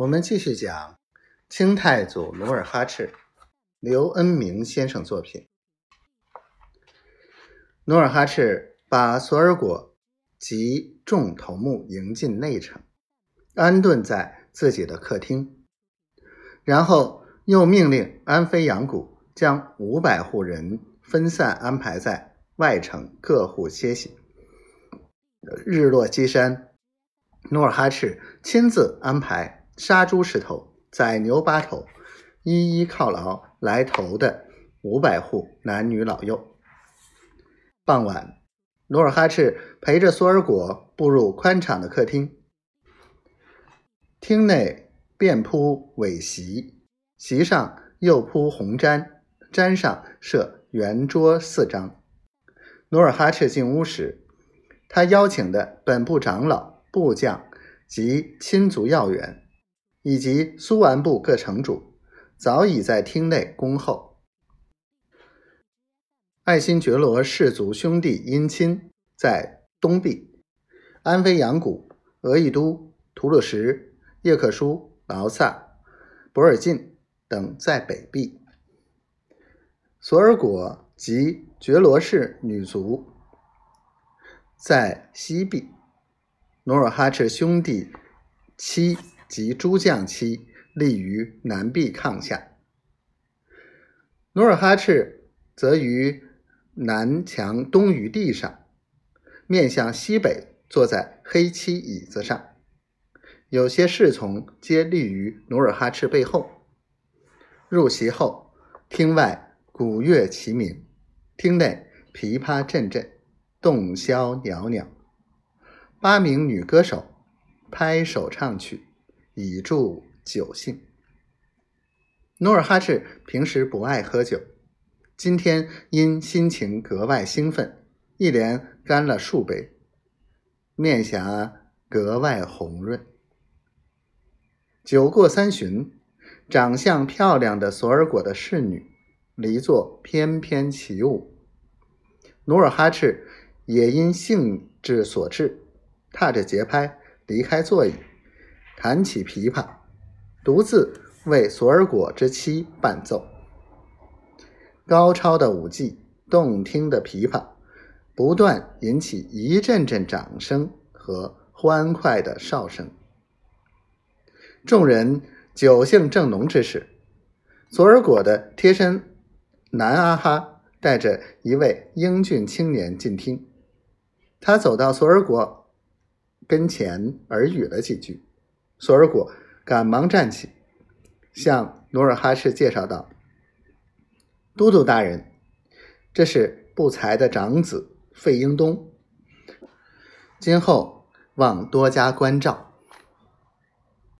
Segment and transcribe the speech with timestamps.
[0.00, 0.98] 我们继续讲
[1.50, 3.12] 清太祖努尔哈赤，
[3.80, 5.46] 刘恩明先生作品。
[7.84, 9.94] 努尔哈赤把索尔果
[10.38, 12.80] 及众头目迎进内城，
[13.54, 15.66] 安顿在自己的客厅，
[16.64, 24.16] 然后又命令安飞扬谷将五百户人分散安排在外城各户歇息。
[25.66, 26.70] 日落西山，
[27.50, 29.59] 努尔哈赤亲自安排。
[29.80, 31.86] 杀猪十头，宰牛八头，
[32.42, 34.44] 一一犒劳来投的
[34.82, 36.54] 五百户男女老幼。
[37.86, 38.36] 傍晚，
[38.88, 42.36] 努尔哈赤陪着索尔果步入宽敞的客厅，
[44.20, 46.84] 厅内遍铺苇席，
[47.16, 49.06] 席上又铺红毡，
[49.50, 52.02] 毡上设圆桌四张。
[52.90, 54.26] 努尔哈赤进屋时，
[54.90, 57.46] 他邀请的本部长老、部将
[57.88, 59.39] 及亲族要员。
[60.02, 61.94] 以及苏完部各城主
[62.36, 64.18] 早已在厅内恭候。
[66.44, 70.42] 爱新觉罗氏族兄弟姻亲在东壁，
[71.02, 71.90] 安非扬谷、
[72.22, 75.76] 额亦都、吐鲁什、叶克舒、劳萨、
[76.32, 76.96] 博尔济
[77.28, 78.40] 等在北壁。
[80.00, 83.12] 索尔果及觉罗氏女族
[84.56, 85.68] 在西壁。
[86.64, 87.92] 努尔哈赤兄弟
[88.56, 88.96] 妻。
[89.30, 92.48] 及诸将妻立于南壁炕下，
[94.32, 96.24] 努尔哈赤则于
[96.74, 98.64] 南墙东隅地上，
[99.46, 102.48] 面向西北，坐在黑漆椅子上。
[103.50, 106.66] 有些侍从皆立于努尔哈赤背后。
[107.68, 108.52] 入席后，
[108.88, 110.84] 厅外鼓乐齐鸣，
[111.36, 113.12] 厅内琵琶阵阵，
[113.60, 114.88] 洞箫袅袅，
[116.00, 117.06] 八名女歌手
[117.70, 118.89] 拍手唱曲。
[119.40, 120.80] 以助酒兴。
[122.38, 124.40] 努尔哈赤平时不爱喝酒，
[125.16, 127.84] 今天因心情格外兴奋，
[128.16, 129.72] 一连干了数杯，
[130.74, 133.04] 面颊格外红润。
[134.84, 135.92] 酒过三巡，
[136.48, 138.86] 长相漂亮的索尔果的侍女
[139.34, 141.36] 离座翩翩起舞，
[142.46, 143.26] 努尔哈赤
[143.66, 145.62] 也因兴致所致，
[146.10, 147.92] 踏着节拍离开座椅。
[148.82, 149.66] 弹起琵琶，
[150.42, 153.26] 独自为索尔果之妻伴奏。
[154.86, 155.98] 高超的舞技，
[156.30, 157.48] 动听的琵琶，
[158.14, 162.90] 不断引起一阵阵掌声和欢快的哨声。
[164.64, 165.20] 众人
[165.54, 166.88] 酒兴正浓之时，
[167.68, 169.14] 索尔果的贴身
[169.72, 173.46] 男阿哈带着一位英俊青年进厅。
[174.40, 175.66] 他走到索尔果
[176.48, 178.24] 跟前，耳语了几句。
[178.80, 179.30] 索尔果
[179.64, 180.48] 赶忙站起，
[181.34, 183.10] 向努尔哈赤介绍道
[184.56, 185.30] ：“都督大人，
[186.14, 188.90] 这是不才的长子费英东，
[190.38, 192.68] 今后望多加关照。”